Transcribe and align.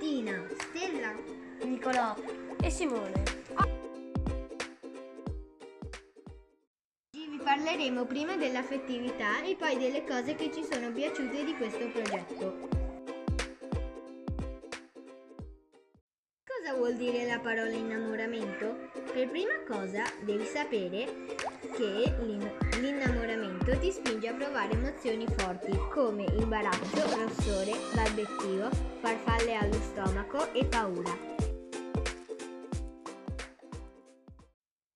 Martina, 0.00 0.42
Stella. 0.58 1.14
Nicolò 1.62 2.16
e 2.62 2.70
Simone. 2.70 3.22
Oggi 7.10 7.28
vi 7.28 7.38
parleremo 7.44 8.06
prima 8.06 8.34
dell'affettività 8.38 9.42
e 9.42 9.56
poi 9.56 9.76
delle 9.76 10.02
cose 10.06 10.34
che 10.36 10.50
ci 10.50 10.64
sono 10.64 10.90
piaciute 10.90 11.44
di 11.44 11.54
questo 11.54 11.86
progetto. 11.90 12.68
Cosa 16.44 16.74
vuol 16.76 16.94
dire 16.94 17.26
la 17.26 17.38
parola 17.38 17.70
innamoramento? 17.70 18.90
Per 19.12 19.28
prima 19.28 19.62
cosa 19.68 20.04
devi 20.22 20.46
sapere 20.46 21.36
che 21.70 22.14
l'in- 22.22 22.50
l'innamoramento 22.80 23.78
ti 23.78 23.90
spinge 23.90 24.28
a 24.28 24.34
provare 24.34 24.72
emozioni 24.72 25.26
forti 25.36 25.70
come 25.90 26.24
imbarazzo, 26.38 27.00
rossore, 27.16 27.72
balbettio, 27.94 28.68
farfalle 29.00 29.54
allo 29.54 29.74
stomaco 29.74 30.52
e 30.52 30.64
paura. 30.66 31.16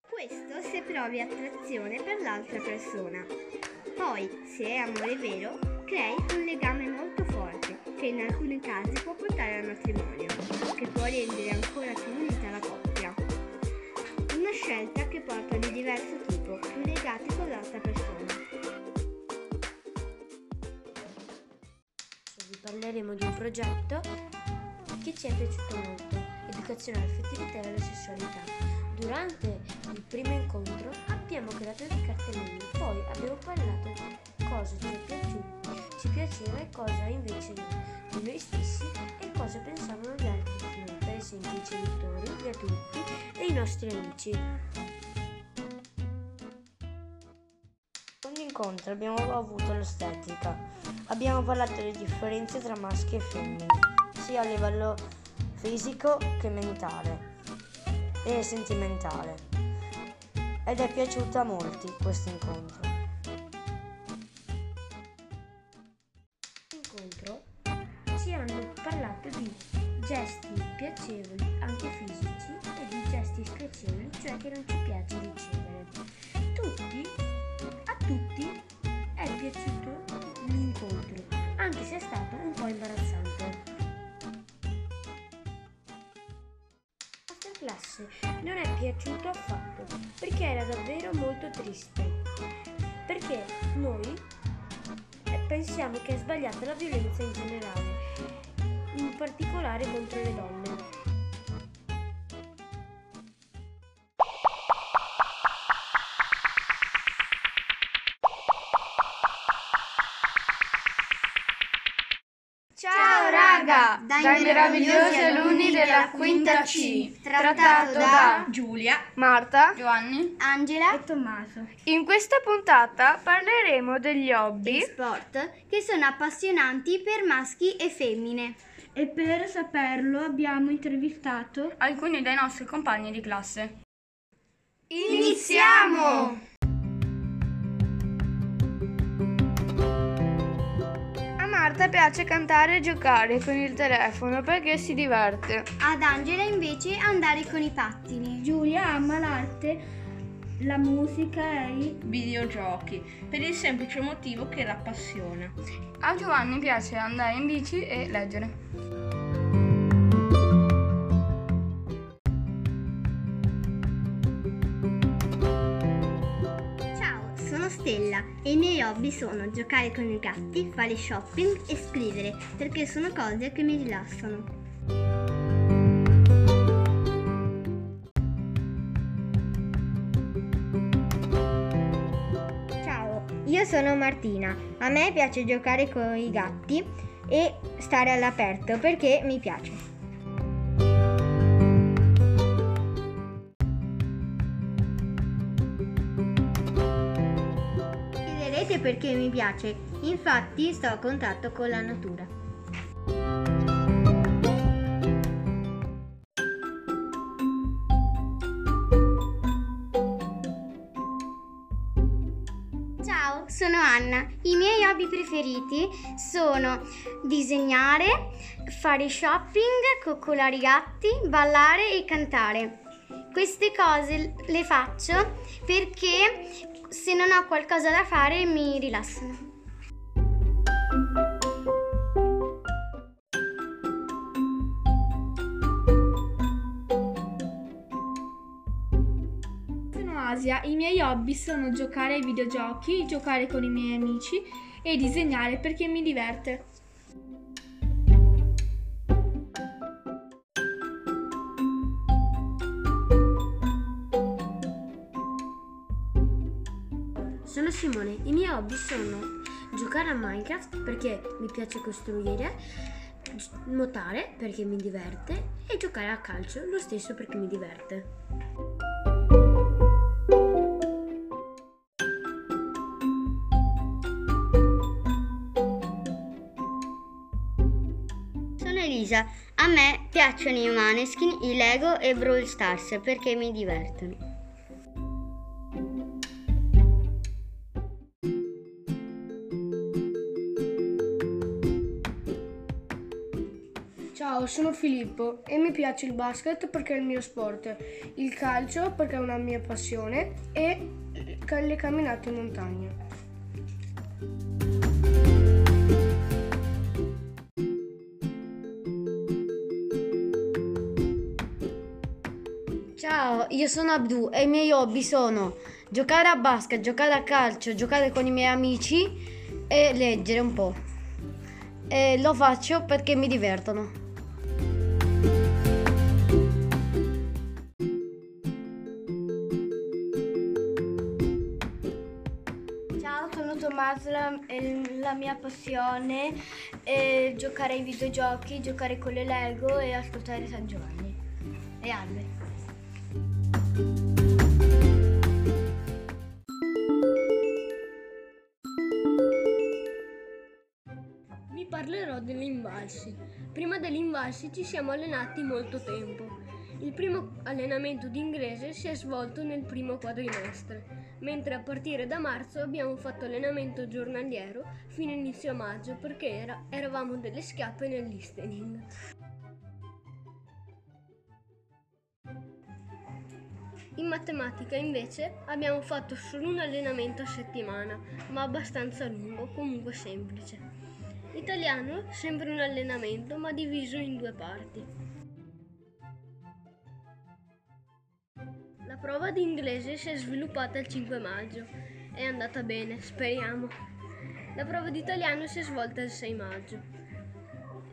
Questo 0.09 0.61
se 0.61 0.83
provi 0.87 1.21
attrazione 1.21 2.03
per 2.03 2.21
l'altra 2.21 2.61
persona. 2.61 3.25
Poi, 3.97 4.29
se 4.45 4.65
è 4.65 4.77
amore 4.77 5.17
vero, 5.17 5.59
crei 5.85 6.15
un 6.35 6.45
legame 6.45 6.89
molto 6.89 7.25
forte 7.25 7.79
che 7.97 8.07
in 8.07 8.21
alcuni 8.21 8.59
casi 8.61 8.93
può 9.03 9.15
portare 9.15 9.59
al 9.59 9.67
matrimonio, 9.67 10.27
che 10.75 10.87
può 10.89 11.05
rendere 11.05 11.51
ancora 11.51 11.93
più 11.93 12.13
unita 12.13 12.51
la 12.51 12.59
coppia. 12.59 13.15
Una 14.37 14.51
scelta 14.53 15.07
che 15.09 15.21
porta 15.21 15.57
di 15.57 15.73
diverso 15.73 16.17
tipo, 16.27 16.34
legati 17.05 17.37
con 17.37 17.49
l'altra 17.51 17.79
persona. 17.81 18.33
Vi 22.49 22.57
parleremo 22.63 23.13
di 23.13 23.27
un 23.27 23.35
progetto 23.35 24.01
che 25.03 25.15
ci 25.15 25.27
è 25.27 25.35
piaciuto 25.35 25.77
molto, 25.77 26.17
educazione 26.49 27.03
all'affettività 27.03 27.61
e 27.61 27.69
alla 27.69 27.79
sessualità. 27.79 28.41
Durante 28.97 29.61
il 29.93 30.03
primo 30.09 30.33
incontro 30.33 30.91
abbiamo 31.09 31.49
creato 31.49 31.85
dei 31.87 32.07
cartellini, 32.07 32.57
poi 32.73 32.99
abbiamo 33.15 33.37
parlato 33.45 33.93
di 34.37 34.45
cosa 34.49 34.75
ci 34.79 34.99
piaciuto, 35.05 35.99
ci 36.01 36.09
piaceva 36.09 36.59
e 36.59 36.69
cosa 36.73 37.05
invece 37.05 37.53
di 37.53 38.23
noi 38.23 38.39
stessi 38.39 38.85
e 39.19 39.31
cosa 39.37 39.59
pensavano 39.59 40.15
gli 40.15 40.27
altri 40.27 40.69
di 40.75 40.91
noi, 40.91 40.99
per 41.01 41.17
esempio 41.17 41.51
i 41.51 41.63
genitori, 41.69 42.31
gli 42.43 42.49
adulti 42.49 42.99
e 43.37 43.47
i 43.47 43.53
nostri 43.53 43.91
amici. 43.91 44.84
Incontro 48.57 48.93
abbiamo 48.93 49.17
avuto 49.37 49.73
l'estetica. 49.73 50.57
Abbiamo 51.07 51.43
parlato 51.43 51.75
delle 51.75 51.91
differenze 51.91 52.61
tra 52.61 52.77
maschi 52.77 53.17
e 53.17 53.19
femmine, 53.19 53.67
sia 54.21 54.43
a 54.43 54.45
livello 54.45 54.95
fisico 55.55 56.19
che 56.39 56.51
mentale 56.51 57.35
e 58.25 58.45
sentimentale. 58.45 59.35
Ed 60.65 60.79
è 60.79 60.93
piaciuto 60.93 61.37
a 61.37 61.43
molti 61.43 61.93
questo 62.01 62.29
incontro. 62.29 62.81
incontro 66.71 67.43
ci 68.23 68.33
hanno 68.35 68.73
parlato 68.81 69.29
di 69.37 69.53
gesti 70.07 70.63
piacevoli 70.77 71.59
anche 71.61 71.91
fisici 71.91 72.53
e 72.63 72.87
di 72.89 73.03
gesti 73.11 73.45
spiacevoli, 73.45 74.11
cioè 74.23 74.37
che 74.37 74.51
non 74.51 74.65
ci 74.69 74.77
piace 74.85 75.19
ricevere. 75.19 75.87
Tutti, 76.55 77.24
piaciuto 79.51 80.33
l'incontro, 80.47 81.23
anche 81.57 81.85
se 81.85 81.97
è 81.97 82.01
stato 82.01 82.35
un 82.37 82.53
po' 82.53 82.67
imbarazzante. 82.67 83.63
La 87.43 87.53
classe 87.59 88.09
non 88.43 88.57
è 88.57 88.79
piaciuto 88.79 89.29
affatto 89.29 89.99
perché 90.19 90.45
era 90.45 90.65
davvero 90.65 91.13
molto 91.15 91.51
triste. 91.51 92.23
Perché 93.07 93.45
noi 93.75 94.15
eh, 95.25 95.39
pensiamo 95.47 95.99
che 95.99 96.15
è 96.15 96.19
sbagliata 96.19 96.65
la 96.65 96.75
violenza 96.75 97.23
in 97.23 97.33
generale, 97.33 97.83
in 98.97 99.15
particolare 99.17 99.85
contro 99.93 100.23
le 100.23 100.35
donne. 100.35 101.04
Raga! 114.07 114.23
Dai 114.23 114.43
meravigliosi 114.43 115.21
alunni 115.21 115.71
della 115.71 116.09
quinta 116.11 116.63
C, 116.63 117.21
trattato 117.23 117.99
da 117.99 118.47
Giulia, 118.49 118.99
Marta 119.15 119.73
Giovanni 119.77 120.37
Angela 120.39 120.95
e 120.95 121.05
Tommaso. 121.05 121.67
In 121.85 122.05
questa 122.05 122.37
puntata 122.43 123.21
parleremo 123.23 123.99
degli 123.99 124.31
e 124.31 124.35
hobby 124.35 124.81
sport 124.83 125.51
che 125.69 125.81
sono 125.81 126.05
appassionanti 126.07 127.01
per 127.01 127.25
maschi 127.25 127.77
e 127.77 127.89
femmine. 127.89 128.55
e 128.97 129.09
per 129.09 129.49
saperlo 129.49 130.21
abbiamo 130.21 130.71
intervistato 130.71 131.73
alcuni 131.79 132.23
dei 132.23 132.37
nostri 132.37 132.65
compagni 132.65 133.11
di 133.11 133.21
classe. 133.21 133.81
Iniziamo! 134.87 136.53
Marta 141.65 141.89
piace 141.89 142.25
cantare 142.25 142.77
e 142.77 142.81
giocare 142.81 143.41
con 143.41 143.55
il 143.57 143.73
telefono 143.73 144.43
perché 144.43 144.77
si 144.77 144.93
diverte. 144.93 145.65
Ad 145.81 146.03
Angela 146.03 146.43
invece 146.43 146.99
andare 146.99 147.43
con 147.51 147.63
i 147.63 147.71
pattini. 147.71 148.43
Giulia 148.43 148.85
ama 148.89 149.19
l'arte, 149.19 149.79
la 150.59 150.77
musica 150.77 151.41
e 151.41 151.73
i 151.73 151.97
Videogiochi, 152.03 153.03
per 153.31 153.41
il 153.41 153.55
semplice 153.55 154.03
motivo 154.03 154.47
che 154.47 154.63
l'appassiona. 154.63 155.51
A 156.01 156.15
Giovanni 156.17 156.59
piace 156.59 156.97
andare 156.97 157.39
in 157.39 157.47
bici 157.47 157.83
e 157.83 158.11
leggere. 158.11 158.64
Sono 167.65 167.69
Stella 167.71 168.23
e 168.43 168.53
i 168.53 168.57
miei 168.57 168.83
hobby 168.83 169.11
sono 169.11 169.51
giocare 169.51 169.91
con 169.93 170.05
i 170.11 170.19
gatti, 170.19 170.71
fare 170.75 170.97
shopping 170.97 171.61
e 171.67 171.77
scrivere 171.77 172.37
perché 172.57 172.87
sono 172.87 173.09
cose 173.09 173.53
che 173.53 173.63
mi 173.63 173.77
rilassano. 173.77 174.45
Ciao, 182.69 183.25
io 183.47 183.65
sono 183.65 183.97
Martina. 183.97 184.55
A 184.79 184.89
me 184.91 185.11
piace 185.13 185.45
giocare 185.45 185.89
con 185.89 186.17
i 186.17 186.31
gatti 186.31 186.85
e 187.29 187.55
stare 187.79 188.11
all'aperto 188.11 188.79
perché 188.79 189.23
mi 189.25 189.39
piace. 189.39 189.94
Perché 198.85 199.15
mi 199.15 199.31
piace, 199.31 199.75
infatti 200.03 200.75
sto 200.75 200.89
a 200.89 200.99
contatto 200.99 201.53
con 201.53 201.71
la 201.71 201.81
natura. 201.81 202.27
Ciao, 213.03 213.49
sono 213.49 213.79
Anna. 213.79 214.29
I 214.43 214.55
miei 214.55 214.85
hobby 214.85 215.09
preferiti 215.09 215.89
sono 216.19 216.83
disegnare, 217.23 218.33
fare 218.83 219.09
shopping, 219.09 220.03
coccolare 220.05 220.57
i 220.57 220.59
gatti, 220.59 221.09
ballare 221.27 221.93
e 221.93 222.05
cantare. 222.05 222.81
Queste 223.33 223.73
cose 223.75 224.35
le 224.47 224.63
faccio 224.63 225.39
perché 225.65 226.73
se 226.95 227.13
non 227.13 227.33
ho 227.33 227.45
qualcosa 227.49 227.91
da 227.91 228.05
fare 228.05 228.47
mi 228.47 228.79
rilassano. 228.79 229.53
Sono 239.93 240.19
Asia, 240.19 240.63
i 240.63 240.77
miei 240.77 241.01
hobby 241.01 241.35
sono 241.35 241.73
giocare 241.73 242.15
ai 242.15 242.25
videogiochi, 242.25 243.05
giocare 243.07 243.49
con 243.49 243.65
i 243.65 243.69
miei 243.69 243.97
amici 243.97 244.41
e 244.81 244.97
disegnare 244.97 245.59
perché 245.59 245.89
mi 245.89 246.01
diverte. 246.01 246.67
Sono 257.55 257.71
Simone, 257.71 258.17
i 258.25 258.33
miei 258.33 258.51
hobby 258.51 258.75
sono 258.75 259.41
giocare 259.77 260.09
a 260.09 260.15
Minecraft 260.15 260.77
perché 260.83 261.23
mi 261.39 261.49
piace 261.49 261.79
costruire, 261.79 262.57
nuotare 263.67 264.35
perché 264.37 264.65
mi 264.65 264.75
diverte 264.75 265.51
e 265.69 265.77
giocare 265.77 266.09
a 266.09 266.19
calcio 266.19 266.65
lo 266.69 266.81
stesso 266.81 267.15
perché 267.15 267.37
mi 267.37 267.47
diverte. 267.47 268.23
Elisa, 278.83 279.27
a 279.55 279.69
me 279.69 280.09
piacciono 280.11 280.59
i 280.59 280.69
Maneskin, 280.71 281.39
i 281.43 281.55
Lego 281.55 282.01
e 282.01 282.17
Brawl 282.17 282.47
Stars 282.47 282.99
perché 283.01 283.37
mi 283.37 283.53
divertono. 283.53 284.24
Ciao, 294.45 294.53
sono 294.53 294.73
Filippo 294.75 295.43
e 295.47 295.57
mi 295.57 295.71
piace 295.71 296.05
il 296.05 296.13
basket 296.13 296.69
perché 296.69 296.95
è 296.95 296.99
il 296.99 297.03
mio 297.03 297.23
sport, 297.23 297.77
il 298.17 298.35
calcio 298.35 298.93
perché 298.93 299.17
è 299.17 299.19
una 299.19 299.39
mia 299.39 299.59
passione 299.59 300.35
e 300.53 300.87
le 301.49 301.77
camminate 301.77 302.29
in 302.29 302.35
montagna. 302.35 302.91
Ciao, 312.97 313.47
io 313.49 313.67
sono 313.67 313.93
Abdu 313.93 314.29
e 314.31 314.43
i 314.43 314.47
miei 314.47 314.71
hobby 314.73 315.01
sono 315.01 315.57
giocare 315.89 316.29
a 316.29 316.37
basket, 316.37 316.81
giocare 316.81 317.15
a 317.15 317.23
calcio, 317.23 317.75
giocare 317.75 318.11
con 318.11 318.27
i 318.27 318.31
miei 318.31 318.53
amici 318.53 319.11
e 319.67 319.95
leggere 319.95 320.41
un 320.41 320.53
po'. 320.53 320.75
E 321.89 322.21
lo 322.21 322.35
faccio 322.35 322.85
perché 322.85 323.15
mi 323.15 323.27
divertono. 323.27 324.04
Tommaso 334.05 334.43
e 334.47 334.99
la 334.99 335.15
mia 335.15 335.35
passione 335.35 336.35
è 336.83 337.33
giocare 337.37 337.73
ai 337.73 337.83
videogiochi, 337.83 338.61
giocare 338.61 338.99
con 338.99 339.13
le 339.15 339.25
Lego 339.25 339.79
e 339.79 339.95
ascoltare 339.95 340.47
San 340.47 340.67
Giovanni 340.67 341.17
e 341.81 341.91
Albe. 341.91 342.25
Vi 351.53 351.67
parlerò 351.67 352.21
degli 352.21 352.43
invalsi. 352.43 353.17
Prima 353.53 353.79
degli 353.79 353.97
invalsi 353.97 354.53
ci 354.53 354.65
siamo 354.65 354.91
allenati 354.91 355.43
molto 355.43 355.83
tempo. 355.83 356.44
Il 356.85 356.93
primo 356.93 357.31
allenamento 357.45 358.09
di 358.09 358.19
inglese 358.19 358.75
si 358.75 358.89
è 358.89 358.95
svolto 358.95 359.43
nel 359.43 359.63
primo 359.63 359.97
quadrimestre, 359.97 361.17
mentre 361.21 361.55
a 361.55 361.61
partire 361.61 362.07
da 362.07 362.19
marzo 362.19 362.61
abbiamo 362.61 362.95
fatto 362.97 363.25
allenamento 363.25 363.89
giornaliero 363.89 364.63
fino 364.89 365.11
a 365.11 365.15
inizio 365.15 365.55
maggio 365.55 365.97
perché 365.97 366.29
era- 366.29 366.67
eravamo 366.69 367.17
delle 367.17 367.41
schiappe 367.41 367.89
nel 367.89 368.07
listening. 368.07 368.85
In 373.95 374.07
matematica 374.07 374.77
invece 374.77 375.37
abbiamo 375.47 375.81
fatto 375.81 376.15
solo 376.15 376.51
un 376.51 376.59
allenamento 376.59 377.23
a 377.23 377.27
settimana, 377.27 377.99
ma 378.29 378.43
abbastanza 378.43 379.07
lungo, 379.07 379.51
comunque 379.55 379.95
semplice. 379.95 380.59
Italiano 381.33 382.05
sempre 382.11 382.51
un 382.51 382.61
allenamento 382.61 383.39
ma 383.39 383.53
diviso 383.53 383.97
in 383.97 384.19
due 384.19 384.33
parti. 384.33 385.05
La 388.95 389.01
prova 389.01 389.33
di 389.33 389.43
inglese 389.43 389.97
si 389.97 390.09
è 390.09 390.17
sviluppata 390.17 390.79
il 390.79 390.87
5 390.87 391.19
maggio. 391.19 391.67
È 392.15 392.23
andata 392.23 392.63
bene, 392.63 393.01
speriamo. 393.01 393.67
La 394.55 394.65
prova 394.65 394.89
di 394.89 395.01
italiano 395.01 395.49
si 395.49 395.59
è 395.59 395.63
svolta 395.63 396.01
il 396.01 396.11
6 396.11 396.35
maggio. 396.35 396.81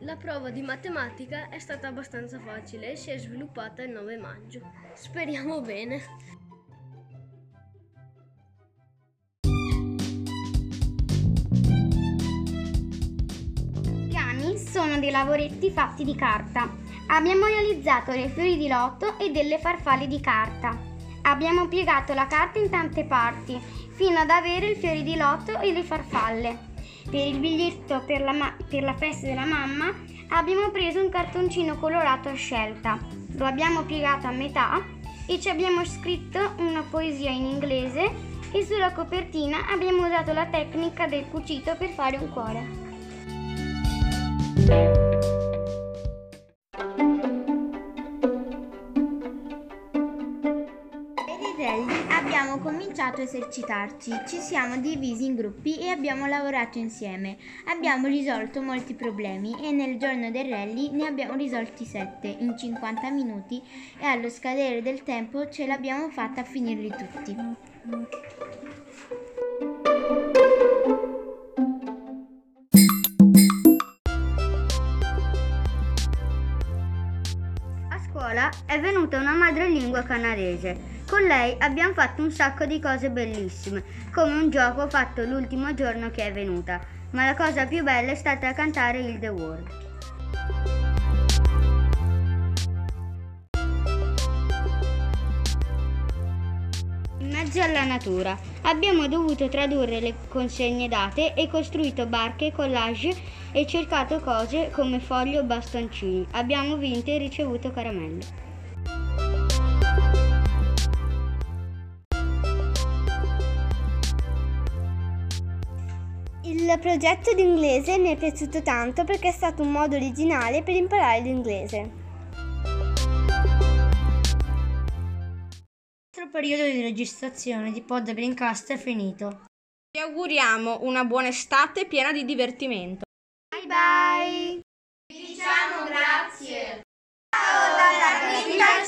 La 0.01 0.15
prova 0.15 0.51
di 0.51 0.61
matematica 0.61 1.49
è 1.49 1.57
stata 1.57 1.87
abbastanza 1.87 2.39
facile 2.39 2.91
e 2.91 2.95
si 2.95 3.09
è 3.09 3.17
sviluppata 3.17 3.81
il 3.81 3.89
9 3.89 4.17
maggio. 4.17 4.61
Speriamo 4.93 5.59
bene. 5.61 6.03
I 13.81 14.07
piani 14.07 14.55
sono 14.59 14.99
dei 14.99 15.09
lavoretti 15.09 15.71
fatti 15.71 16.03
di 16.03 16.13
carta. 16.13 16.69
Abbiamo 17.07 17.47
realizzato 17.47 18.11
dei 18.11 18.29
fiori 18.29 18.55
di 18.55 18.67
lotto 18.67 19.17
e 19.17 19.31
delle 19.31 19.57
farfalle 19.57 20.05
di 20.05 20.19
carta. 20.21 20.90
Abbiamo 21.23 21.67
piegato 21.67 22.13
la 22.13 22.27
carta 22.27 22.59
in 22.59 22.69
tante 22.69 23.03
parti 23.05 23.59
fino 23.93 24.19
ad 24.19 24.29
avere 24.29 24.67
il 24.67 24.77
fiori 24.77 25.03
di 25.03 25.15
lotto 25.15 25.59
e 25.59 25.71
le 25.71 25.83
farfalle. 25.83 26.69
Per 27.09 27.27
il 27.27 27.39
biglietto 27.39 28.03
per 28.05 28.21
la, 28.21 28.31
ma- 28.31 28.55
per 28.69 28.83
la 28.83 28.95
festa 28.95 29.27
della 29.27 29.45
mamma 29.45 29.93
abbiamo 30.29 30.69
preso 30.69 31.01
un 31.01 31.09
cartoncino 31.09 31.77
colorato 31.77 32.29
a 32.29 32.33
scelta. 32.33 32.97
Lo 33.35 33.45
abbiamo 33.45 33.83
piegato 33.83 34.27
a 34.27 34.31
metà 34.31 34.81
e 35.27 35.39
ci 35.39 35.49
abbiamo 35.49 35.85
scritto 35.85 36.55
una 36.57 36.83
poesia 36.89 37.29
in 37.29 37.45
inglese 37.45 38.29
e 38.51 38.65
sulla 38.65 38.91
copertina 38.91 39.67
abbiamo 39.69 40.05
usato 40.05 40.33
la 40.33 40.45
tecnica 40.45 41.07
del 41.07 41.27
cucito 41.29 41.75
per 41.77 41.89
fare 41.89 42.17
un 42.17 42.29
cuore. 42.29 42.89
Rally 51.61 52.07
abbiamo 52.09 52.57
cominciato 52.57 53.21
a 53.21 53.23
esercitarci, 53.23 54.11
ci 54.27 54.39
siamo 54.39 54.77
divisi 54.77 55.25
in 55.25 55.35
gruppi 55.35 55.77
e 55.77 55.89
abbiamo 55.89 56.25
lavorato 56.25 56.79
insieme. 56.79 57.37
Abbiamo 57.67 58.07
risolto 58.07 58.63
molti 58.63 58.95
problemi 58.95 59.55
e 59.63 59.71
nel 59.71 59.99
giorno 59.99 60.31
del 60.31 60.49
rally 60.49 60.89
ne 60.89 61.05
abbiamo 61.05 61.35
risolti 61.35 61.85
7 61.85 62.35
in 62.39 62.57
50 62.57 63.11
minuti 63.11 63.61
e 63.99 64.05
allo 64.07 64.27
scadere 64.29 64.81
del 64.81 65.03
tempo 65.03 65.49
ce 65.49 65.67
l'abbiamo 65.67 66.09
fatta 66.09 66.41
a 66.41 66.43
finirli 66.43 66.89
tutti. 66.89 67.37
A 77.87 77.99
scuola 78.09 78.49
è 78.65 78.79
venuta 78.79 79.19
una 79.19 79.35
madrelingua 79.35 80.01
canadese. 80.01 80.90
Con 81.11 81.23
lei 81.23 81.53
abbiamo 81.59 81.91
fatto 81.91 82.23
un 82.23 82.31
sacco 82.31 82.65
di 82.65 82.79
cose 82.79 83.09
bellissime, 83.09 83.83
come 84.13 84.31
un 84.31 84.49
gioco 84.49 84.87
fatto 84.87 85.21
l'ultimo 85.23 85.73
giorno 85.73 86.09
che 86.09 86.27
è 86.27 86.31
venuta. 86.31 86.79
Ma 87.09 87.25
la 87.25 87.35
cosa 87.35 87.65
più 87.65 87.83
bella 87.83 88.13
è 88.13 88.15
stata 88.15 88.53
cantare 88.53 88.99
il 88.99 89.19
The 89.19 89.27
World. 89.27 89.67
In 97.17 97.27
mezzo 97.29 97.61
alla 97.61 97.83
natura 97.83 98.39
abbiamo 98.61 99.09
dovuto 99.09 99.49
tradurre 99.49 99.99
le 99.99 100.13
consegne 100.29 100.87
date 100.87 101.33
e 101.33 101.49
costruito 101.49 102.05
barche, 102.05 102.53
collage 102.53 103.13
e 103.51 103.67
cercato 103.67 104.21
cose 104.21 104.69
come 104.71 105.01
fogli 105.01 105.35
o 105.35 105.43
bastoncini. 105.43 106.25
Abbiamo 106.31 106.77
vinto 106.77 107.11
e 107.11 107.17
ricevuto 107.17 107.69
caramelle. 107.73 108.50
Il 116.71 116.79
progetto 116.79 117.33
di 117.33 117.41
inglese 117.41 117.97
mi 117.97 118.13
è 118.13 118.15
piaciuto 118.15 118.61
tanto 118.61 119.03
perché 119.03 119.27
è 119.27 119.31
stato 119.33 119.61
un 119.61 119.73
modo 119.73 119.97
originale 119.97 120.63
per 120.63 120.73
imparare 120.73 121.19
l'inglese. 121.19 121.77
Il 121.77 121.89
nostro 126.15 126.29
periodo 126.31 126.63
di 126.63 126.81
registrazione 126.81 127.73
di 127.73 127.81
Pod 127.81 128.13
Greencast 128.13 128.71
è 128.71 128.77
finito. 128.77 129.47
Vi 129.91 129.99
auguriamo 129.99 130.79
una 130.83 131.03
buona 131.03 131.27
estate 131.27 131.87
piena 131.87 132.13
di 132.13 132.23
divertimento. 132.23 133.01
Bye 133.53 133.67
bye! 133.67 134.61
Diciamo 135.13 135.83
grazie. 135.83 136.83
Ciao 137.35 137.75
dalla 137.75 138.43
quinta 138.45 138.80